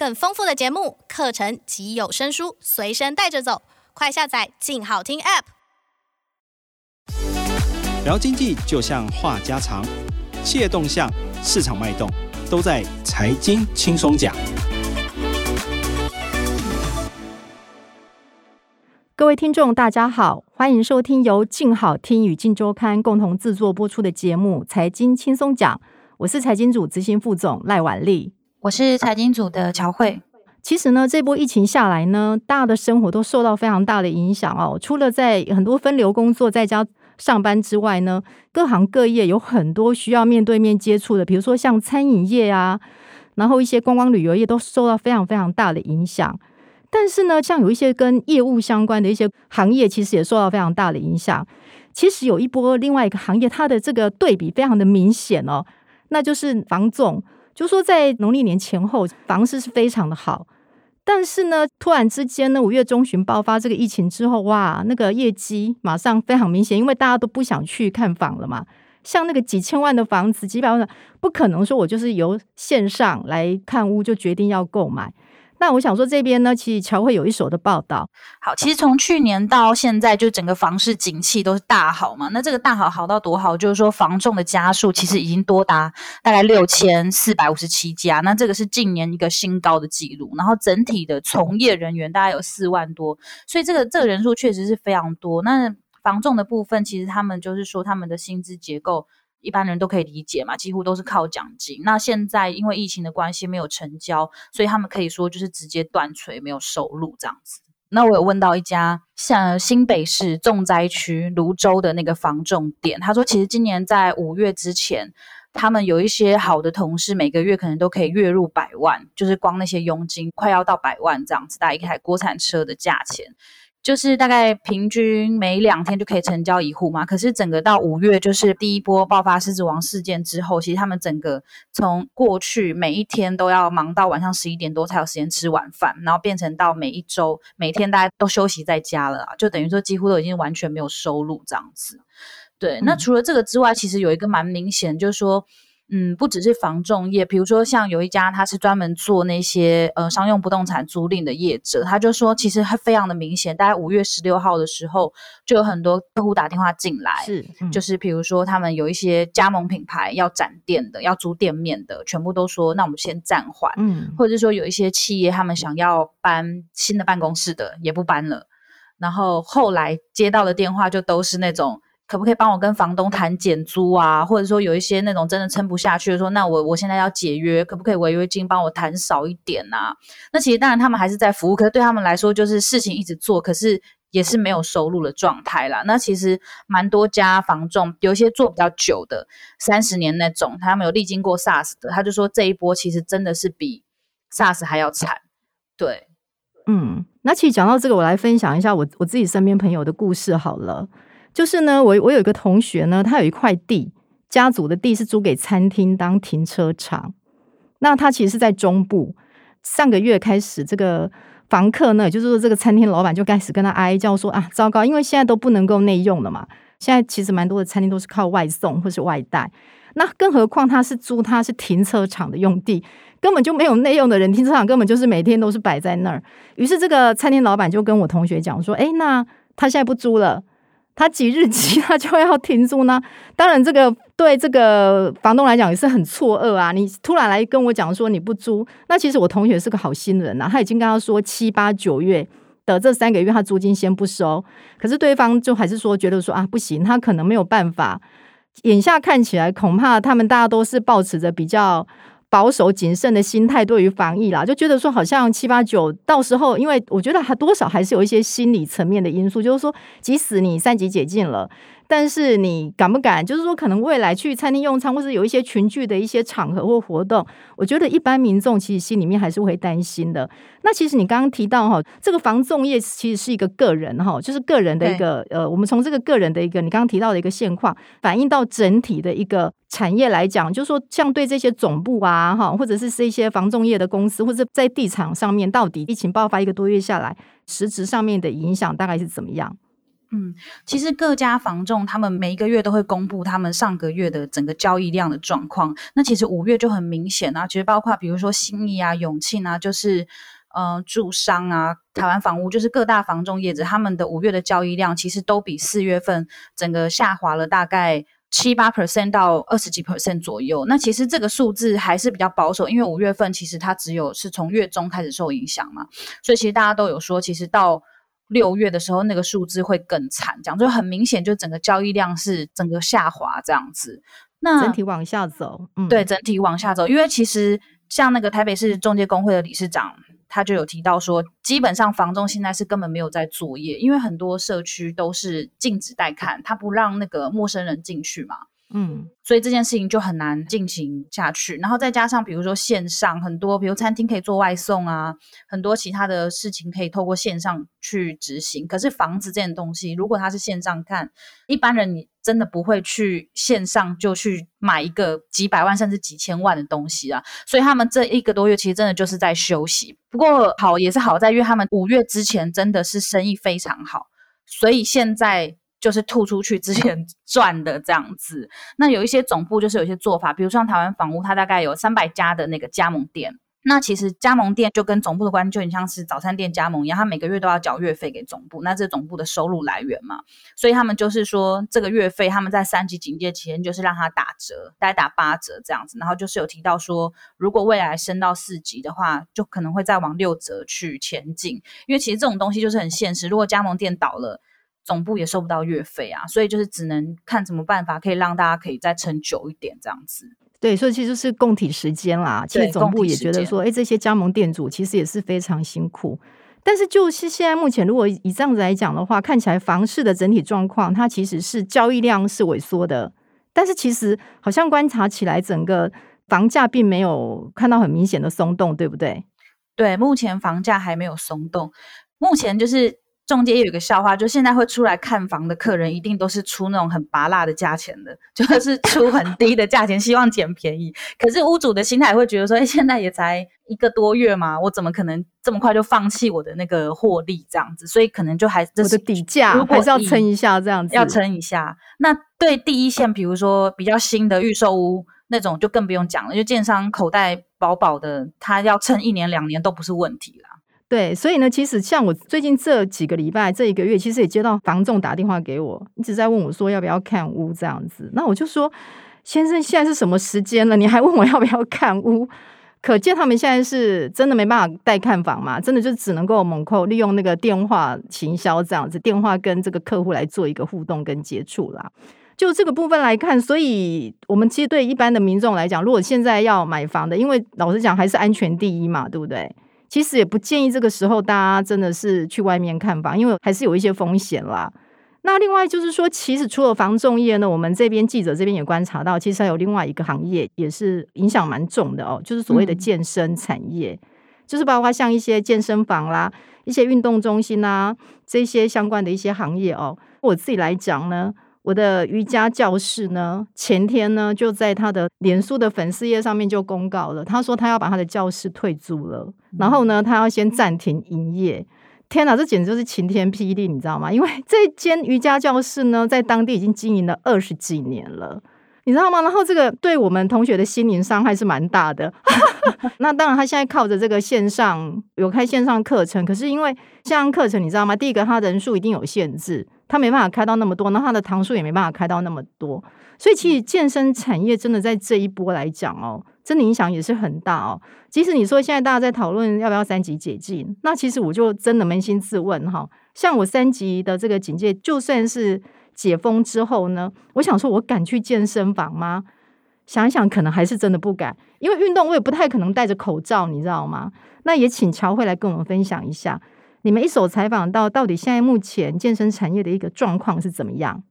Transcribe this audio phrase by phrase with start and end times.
[0.00, 3.60] 更丰富的节目、课程及有声书随身带着走，
[3.92, 5.42] 快下载“静好听 ”App。
[8.06, 9.84] 聊经济就像话家常，
[10.42, 11.06] 企业动向、
[11.42, 12.08] 市场脉动，
[12.50, 14.34] 都在财经轻松讲。
[19.14, 25.74] 各位听众，大家好，欢迎收听由静好听与静周刊共同制作播出的节目《财经轻松讲》，
[26.16, 28.39] 我是财经组执行副总赖婉丽。
[28.62, 30.20] 我是财经组的乔慧。
[30.60, 34.78] 其实呢，这波疫情下来呢，大家的生活都受到非常大的影响哦。
[34.78, 42.78] 除了在很多分流工作在家上班之外呢，各行各业有很多需要面对面接触的，比如说像餐饮业啊，
[43.36, 46.38] 然后一些观光旅游业都受到非常非常大的影响。
[46.90, 51.46] 但是呢，像有一些跟业务相关的一些行业，其实也受到非常大的影响。
[51.94, 55.64] 其实有一波另外一个行业，它的这个对比非常的明显哦，
[56.10, 57.22] 那就是房总。
[57.60, 60.46] 就说在农历年前后，房市是非常的好，
[61.04, 68.64] 但是呢，突然之间呢，五月中旬爆发这个疫情之后，哇，那个业绩马上非常明显，因为大家都不想去看房了嘛。
[69.04, 70.88] 像那个几千万的房子，几百万的，
[71.20, 75.12] 不可能说我就是由线上来看屋就决定要购买。
[75.60, 78.08] 那我想说，这边呢，其实乔会有一手的报道。
[78.40, 82.28] 好，其实从去年到现在，就整个房市景气都是大好嘛。
[82.32, 83.54] 那这个大好好到多好？
[83.58, 90.32] 就是说，房仲的家数其实已经多达大概六千四百五十七家，那这个是近年一个新高的记录。
[90.34, 95.42] 然后整体的从业人员大概有四万多，所以这个这个人数确实是非常多。
[95.42, 99.06] 那房仲的部分，其实他们就是说他们的薪资结构。
[99.40, 101.80] 一般人都可以理解嘛，几乎都是靠奖金。
[101.82, 107.60] 那现在因为疫情的关系没有成交，所以他们可以说就是直接断锤，没有收入这样子。
[107.92, 115.12] 那我有问到一家像新北市重灾区泸州的那个房仲店，他说其实今年在五月之前，
[115.52, 123.34] 他们有一些好的同事每个月可能都可以月入百万，就是光那些佣金快要到百万这样子，大概一台国产车的价钱。
[123.82, 131.42] 就是大概平均每两天就可以成交一户嘛，可是整个到五月，就是第一波爆发狮子王事件之后，其实他们整个
[131.72, 142.00] 从过去每一天都要忙到晚上十一点多才有时间吃晚饭，然后变成到每一周每天大家都休息在家了，就等于说几乎都已经完全没有收入这样子。
[142.58, 145.46] 对，那除了这个之外，其实有一个蛮明显，就是说。
[145.92, 155.12] 嗯，不只是房仲业，比如说像有一家，他是专门做那些呃商用不动产租赁的业者，他就说其实他非常的明显，大概五月十六号的时候，
[155.44, 168.46] 就有很多客户打电话进来，是，嗯、就是比如说他们有一些加盟品牌要展店的，要租店面的，全部都说那我们先暂缓，嗯，或者是说有一些企业他们想要搬新的办公室的，也不搬了，
[168.98, 171.80] 然后后来接到的电话就都是那种。
[172.10, 174.24] 可不可以帮我跟房东谈减租啊？
[174.24, 179.94] 或者说有一些那种真的撑不下去的说，那我我现在要解约，可不可以违约金帮我谈少一点啊？
[180.32, 185.84] 那其实当然他们还是在服务，可是对他们来说就是事情一直做，可是也是没有收入的状态啦。
[185.86, 189.28] 那其实蛮多家房仲，有一些做比较久的，
[189.60, 193.84] 三十年那种，他们有历经过 SARS 的，他就说这一波其实真的是比
[194.36, 195.18] SARS 还要惨。
[195.76, 196.08] 对，
[196.66, 200.88] 嗯，那其实讲到这个，我来分享一下我我自己身边朋友的故事好了。
[201.32, 203.92] 就是呢，我我有一个同学呢，他有一块地，
[204.28, 207.14] 家族的地是租给餐厅当停车场。
[207.78, 209.14] 那他其实是在中部，
[209.62, 211.10] 上个月开始，这个
[211.48, 216.46] 房客呢，就是说这个餐厅老板就开始跟他哀叫说啊，糟糕，因为现在都不能够内用了嘛。
[216.78, 219.50] 现在其实蛮多的餐厅都是靠外送或是外带，
[219.94, 222.82] 那更何况他是租他是停车场的用地，
[223.20, 226.22] 根本就没有内用的人，停车场根本就是每天都是摆在那儿。
[226.56, 229.24] 于是这个餐厅老板就跟我同学讲说，哎，那
[229.56, 230.42] 他现在不租了。
[230.94, 233.00] 他几日起他就要停租呢？
[233.36, 236.72] 当然，这个对这个房东来讲也是很错愕啊！
[236.72, 242.26] 你突然来跟我讲说你不租，那其实我同学是个好心人呐，他已经跟他说七八九月
[242.66, 244.44] 的这三个月他租金先不收，
[244.78, 248.00] 可是对方就还是说觉得说啊不行，他可能没有办法。
[248.64, 251.86] 眼下看起来，恐怕他们大家都是抱持着比较。
[252.30, 261.50] 保守谨慎的心态对于防疫啦，就觉得说好像七八九到时候，因为我觉得还多少还是有一些心理层面的因素，就是说即使你三级解禁了。
[261.90, 263.26] 但是你敢不敢？
[263.26, 267.26] 就是说，可能未来去餐厅用餐，或是有一些群聚的一些场合或活动，
[267.56, 270.30] 我觉得一般民众其实心里面还是会担心的。
[270.62, 287.16] 那其实你刚刚提到哈，这个房仲业其实是一个个人哈，就是个人的一个呃，我们从这个个人的一个你刚刚提到的一个现况，反映到整体的一个产业来讲，就是说，像对这些总部啊哈，或者是这些房仲业的公司，或者在地产上面，到底疫情爆发一个多月下来，
[287.48, 289.56] 实质上面的影响大概是怎么样？
[290.12, 290.34] 嗯，
[290.64, 295.74] 其实各家房仲他们每一个月都会公布他们上个月的整个交易量的状况。
[295.94, 300.06] 那其实五月就很明显啊，其实包括比如说新义啊、永庆啊，就是。
[300.52, 306.26] 呃，住商啊，台湾房屋就是各大房仲业者，他们的五月的交易量其实都比四月份
[306.56, 310.64] 整个下滑了大概七八 percent 到二十几 percent 左右。
[310.66, 315.86] 那其实这个数字还是比较保守，因为五月份其实它只有是从月中开始受影响嘛，
[316.20, 317.80] 所以其实大家都有说，其实到
[318.30, 324.02] 六月的时候那个数字会更惨，这样就很明显，就整个交易量是整个下滑这样子。
[324.38, 327.60] 那整体往下走，嗯，对，整体往下走，因为其实
[327.90, 329.92] 像那个台北市中介工会的理事长。
[330.32, 338.36] 他就有提到说，基本上房仲现在是根本没有在作业，因为很多社区都是禁止带看，他不让那个陌生人进去嘛。
[338.72, 341.56] 嗯，所以这件事情就很难进行下去。
[341.56, 345.12] 然后再加上，比如说线上很多，比如餐厅可以做外送啊，
[345.48, 348.68] 很多其他的事情可以透过线上去执行。
[348.68, 351.10] 可是房子这件东西，如果它是线上看，
[351.48, 357.20] 一般人你真的不会去线上就去买一个几百万甚至几千万的东西啊。
[357.46, 359.98] 所以他们这一个多月其实真的就是在休息。
[360.10, 364.06] 不过好也是好在，因为他们五月之前真的是生意非常好，
[364.46, 365.56] 所以现在。
[365.80, 373.38] 就是吐出去之前 赚的这样子，那有一些总部就是有一些做法，比如像台湾房屋，它大概有三百家的那个加盟店。
[373.62, 380.20] 那其实加盟店就跟总部的关系就很像是早餐店加盟一样，他每个月都要缴月费给总部，那这是总部的收入来源嘛。
[380.56, 385.98] 所以他们就是说，这个月费他们在三级警戒期间就是让他打折，大概打八折这样子。
[385.98, 391.56] 然后就是有提到说，如果未来升到四级的话，就可能会再往六折去前进。
[391.86, 394.40] 因为其实这种东西就是很现实，如果加盟店倒了。
[394.84, 400.26] 总部也收不到月费啊，所以就是只能看什么办法可以让大家可以再撑久一点这样子。
[400.58, 402.44] 对，所以其实就是共体时间啦。
[402.46, 406.20] 其实总部也觉得说，哎，这些加盟店主其实也是非常辛苦。
[406.62, 413.12] 但是就是现在目前，如果以这样子来讲的话，看起来房市的整体状况，它其实是交易量是萎缩的。
[413.54, 415.90] 但是其实好像观察起来，整个
[416.28, 419.24] 房价并没有看到很明显的松动，对不对？
[419.74, 421.72] 对，目前房价还没有松动。
[422.18, 422.98] 目前就是。
[423.30, 430.92] 中介也有一个笑话，就现在会出来看房的客人，一定都是出那种很拔辣的价钱的， 就是出很低的价钱，希望捡便宜。
[431.16, 437.86] 可是屋主的心态会觉得说，哎，现在也才一个多月嘛，我怎么可能这么快就放弃我的那个获利这样子？
[437.86, 441.76] 所以可能就还是这是底价，还是要撑一下这样子，要撑一下。
[442.00, 450.59] 那对第一线，比如说比较新的预售屋那种，就更不用讲了，就建商口袋饱饱的，他要撑一年两年都不是问题了。
[450.90, 458.10] 对，所以呢，其实像我最近这几个礼拜，这一个月，其实也接到房仲打电话给我，一直在问我说要不要看屋这样子。
[458.12, 458.68] 那我就说，
[459.22, 460.76] 先生，现在是什么时间了？
[460.76, 462.28] 你还问我要不要看屋？
[462.82, 471.88] 可见他们现在是真的没办法带看房嘛，真的就只能够猛扣，利用那个电话行销这样子，电话跟这个客户来做一个互动跟接触啦。
[472.36, 479.54] 就这个部分来看，所以我们其实对一般的民众来讲，如果现在要买房的，因为老实讲还是安全第一嘛，对不对？
[479.90, 484.72] 其实也不建议这个时候大家真的是去外面看房，因为还是有一些风险啦。
[485.22, 494.08] 那另外就是说，其实除了房仲业呢，我们这边记者这边也观察到，其实还有另外一个行业也是影响蛮重的哦，就是所谓的健身产业，嗯、
[494.46, 496.32] 就是包括像一些健身房啦、
[496.64, 497.94] 一些运动中心啦
[498.24, 499.98] 这些相关的一些行业哦。
[500.22, 501.34] 我自己来讲呢。
[501.70, 511.64] 我的瑜伽教室呢，前天呢就在他的脸书的粉丝页上面就公告了，他说他要把他的教室退租了，然后呢，他要先暂停营业。
[512.08, 514.12] 天哪，这简直就是晴天霹雳，你知道吗？
[514.12, 518.42] 因为这间瑜伽教室呢，在当地已经经营了二十几年了，
[518.82, 519.22] 你知道吗？
[519.22, 522.12] 然后这个对我们同学的心灵伤害是蛮大的。
[522.98, 526.72] 那当然，他现在靠着这个线上有开线上课程，可是因为
[527.04, 527.94] 线上课程，你知道吗？
[527.94, 529.68] 第一个，他人数一定有限制。
[529.90, 532.80] 他没办法开到那么多，那他的堂数也没办法开到那么多，
[533.18, 537.82] 所以其实健身产业真的在这一波来讲哦，真的影响也是很大哦。
[538.08, 545.60] 即使你说现在大家在讨论要不要三级解禁，那其实我就真的扪心自问哈，像我三级的这个警戒，就算是
[545.92, 549.24] 解封之后呢，我想说我敢去健身房吗？
[549.86, 554.12] 想一想，可能还是真的不敢，因为运动我也不太可能戴着口罩，你知道吗？
[554.44, 556.40] 那也请乔慧来跟我们分享一下。
[556.82, 561.02] 你们一手采访到，到底现在目前健身产业的一个状况是怎么样？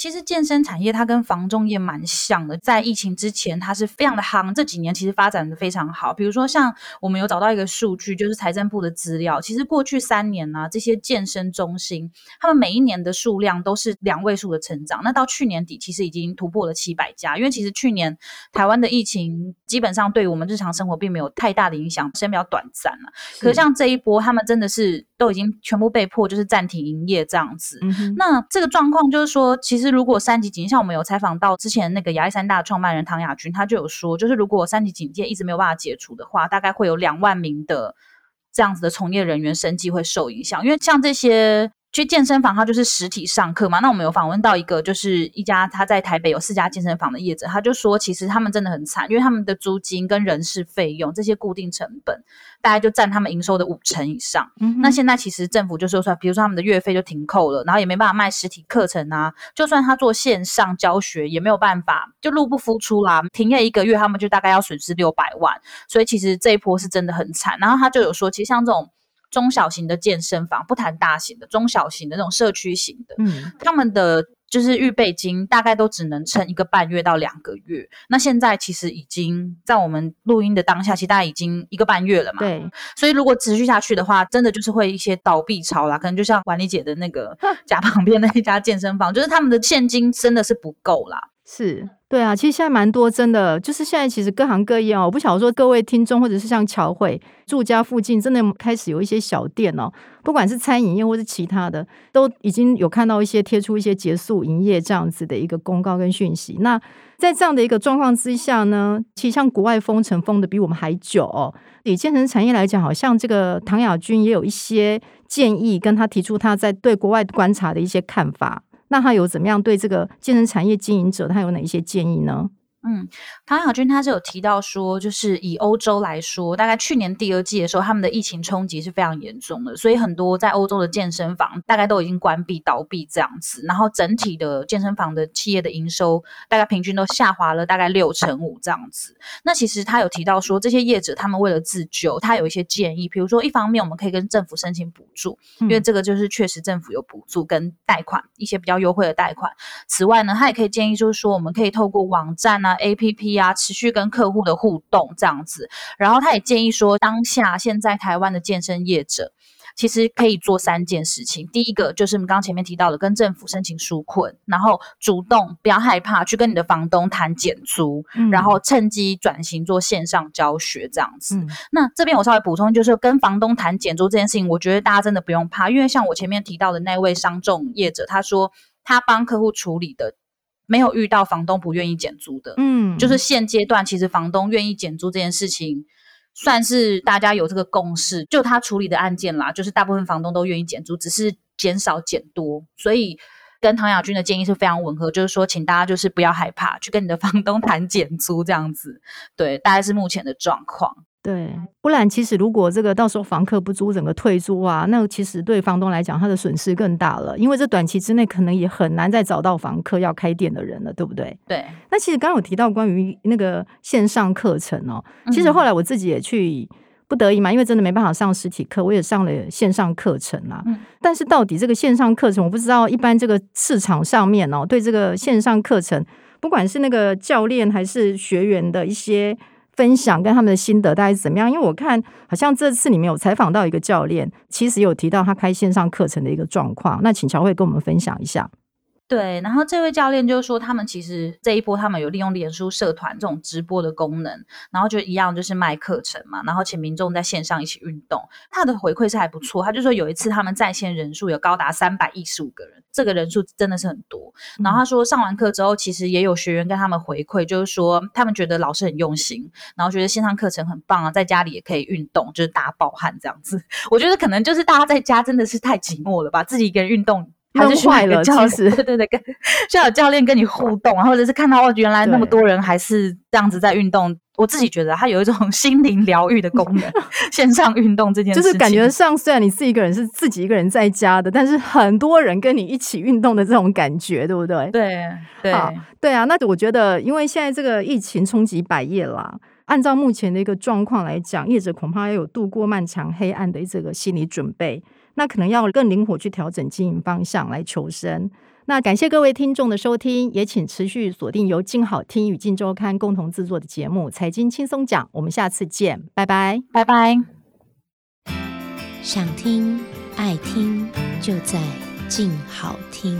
[0.00, 6.14] 其实健身产业它跟房仲业蛮像的，在疫情之前它是非常的夯，这几年其实发展的非常好。
[6.14, 15.02] 比如说像我们有找到一个数据，就是财政部的资料，其实过去三年呢、啊，这些健身中心他们每一年的数量都是两位数的成长。
[15.04, 17.36] 那到去年底，其实已经突破了七百家。
[17.36, 18.16] 因为其实去年
[18.54, 23.12] 台湾的疫情基本上对我们日常生活并没有太大的影响，时间比较短暂了。
[23.38, 25.09] 可是像这一波，他们真的是。
[25.20, 27.78] 都已经全部被迫就是暂停营业这样子。
[27.82, 37.94] 嗯、那这个状况就是说，其实如果三级警戒，像我们有采访到之前那个亚历山大创办人唐亚军，他就有说，就是如果三级警戒一直没有办法解除的话，大概会有两万名的
[38.50, 41.70] 这样子的从业人员生计会受影响，因为像这些。
[41.92, 43.80] 去健身房，它就是实体上课嘛。
[43.80, 52.22] 那我们有访问到一个，就是一家他在台北有四家健身房的业者，他就说，其实他们真的很惨，因为他们的租金跟人事费用这些固定成本，
[52.62, 54.48] 大概就占他们营收的五成以上。
[54.60, 59.34] 嗯、那现在其实政府就说出来，比如说他们的月费就停扣了，然后也没办法卖实体课程啊。
[59.54, 63.22] 就算他做线上教学，也没有办法，就入不敷出啦。
[63.32, 65.60] 停业一个月，他们就大概要损失六百万。
[65.88, 67.58] 所以其实这一波是真的很惨。
[67.58, 68.90] 然后他就有说，其实像这种。
[69.30, 77.88] 中小型的健身房，不谈大型的，中小型的那种社区型的，嗯，他们的就是预备金大概都只能撑一个半月到两个月。
[78.08, 82.40] 那现在其实已经在我们录音的当下，其实大概已经一个半月了嘛。
[82.40, 85.96] 对，所以如果持续下去的话，真的就是会一些倒闭潮啦。
[85.96, 91.30] 可能就像管理姐的那个 家旁边那一家健身房，就是他们的现金真的是不够啦。
[91.46, 91.88] 是。
[92.10, 99.88] 对啊，其实现在蛮多，真的就是现在其实各行各业哦，我不晓得说各位听众或者是像乔慧住家附近，真的开始有一些小店哦，
[100.24, 106.56] 不管是餐饮业或是其他的，都已经有看到一些贴出一些结束营业这样子的一个公告跟讯息。
[106.58, 106.76] 那
[107.16, 111.54] 在这样的一个状况之下呢，其实像国外封城封的比我们还久哦。
[111.84, 118.64] 以建成产业来讲，好像这个唐亚军也有一些建议，跟他提出他在对国外观察的一些看法。
[118.90, 122.50] 那他有怎么样对这个健身产业经营者，他有哪一些建议呢？
[122.82, 123.06] 嗯，
[123.44, 139.14] 唐小军他是有提到说，就是以欧洲来说，大概去年第二季的时候，他们的疫情冲击是非常严重的，所以很多在欧洲的健身房大概都已经关闭倒闭这样子，然后整体的健身房的企业的营收大概平均都下滑了大概六成五这样子。
[139.44, 149.52] 那其实他有提到说，这些业者他们为了自救，他有一些建议，比如说一方面我们可以跟政府申请补助，因为这个就是确实政府有补助跟贷款一些比较优惠的贷款。
[149.86, 152.69] 此外呢，他也可以建议就是说，我们可以透过网站啊。
[152.76, 159.32] APP 啊，持续跟客户的互动这样子，然后他也建议说，当下现在台湾的健身业者
[159.76, 161.46] 其实可以做三件事情。
[161.52, 171.36] 第一个就是我们刚刚前面提到的，跟政府申请纾困，然后主动不要害怕去跟你的房东谈减租，嗯、然后趁机转型做线上教学这样子。
[171.36, 178.52] 嗯、那这边我稍微补充，就是跟房东谈减租这件事情，我觉得大家真的不用怕，因为像我前面提到的那位商仲业者，他说
[178.84, 180.14] 他帮客户处理的。
[180.70, 185.84] 没有遇到房东不愿意减租的，嗯，就是现阶段其实房东愿意减租这件事情，
[186.32, 188.24] 算是大家有这个共识。
[188.26, 193.18] 就他处理的案件啦，就是大部分房东都愿意减租，只是减少减多，所以
[193.60, 199.00] 跟唐亚军的建议是非常吻合，就是说，请大家就是不要害怕，去跟你的 房东谈减租这样子，
[199.36, 201.04] 对，大概是目前的状况。
[201.22, 211.36] 对，不然其实如果这个到时候房客不租，整个退租啊，那其实对房东来讲，他的损失更大了，因为这短期之内可能也很难再找到房客要开店的人了，对不对？
[211.46, 211.62] 对。
[211.90, 216.66] 那其实刚刚有提到关于那个线上课程哦，其实后来我自己也去
[217.06, 220.62] 不得已嘛，因为真的没办法上实体课，我也上了线上课程啊。
[220.64, 220.74] 嗯。
[221.02, 226.02] 但是到底这个线上课程，我不知道一般这个市场上面哦，对这个线上课程，
[226.40, 229.36] 不管是那个教练还是学员的一些。
[229.80, 231.50] 分享跟他们的心得大概是怎么样？
[231.50, 237.00] 因为我看好像这次里面有采访到一个教练，其实有提到他开线上课程的一个状况。
[237.02, 238.50] 那请乔慧跟我们分享一下。
[239.10, 244.32] 对，然后这位教练就说，他们其实这一波他们有利用脸书社团这种直播的功能，
[244.70, 248.22] 然后就一样就是卖课程嘛，然后请民众在线上一起运动。
[248.52, 254.32] 他的回馈是还不错，他就说有一次他们在线人数有高达三百一十五个人，这个人数真的是很多。
[254.62, 263.60] 然后他说上完课之后，其实也有学员跟他们回馈，就是说他们觉得老师很用心，然后觉得线上课程很棒啊，在家里也可以运动，就是大爆汗这样子。
[263.90, 267.32] 我觉得可能就是大家在家真的是太寂寞了吧，自己一个人运动。
[267.54, 269.20] 还是需要有教练， 对对对，跟
[269.70, 274.16] 需要有教练跟你互动，或者是看到哦，原来那么多人还是这样子在运动。
[274.36, 276.90] 我自己觉得它有一种 心灵疗愈的功能。
[277.30, 284.70] 线上运动这件事，就是感觉上虽然你自己一个人是自己一个人在家的，但是很多人跟你一起运动的这种感觉，对不对？
[284.70, 285.04] 对
[285.42, 285.52] 对
[286.00, 289.30] 对啊，那我觉得，因为现在这个疫情冲击百业啦，
[289.70, 294.82] 按照目前的一个状况来讲，业者恐怕要有度过漫长黑暗的这个心理准备。
[295.14, 298.28] 那可能要更灵活去调整经营方向来求生。
[298.66, 307.16] 那感谢各位听众的收听，也请持续锁定由静好听与静周刊共同制作的节目《财经轻松讲》，我们下次见，拜拜，拜拜。
[309.02, 309.78] 想听
[310.16, 310.88] 爱听，
[311.20, 311.60] 就在
[312.08, 313.16] 静好听。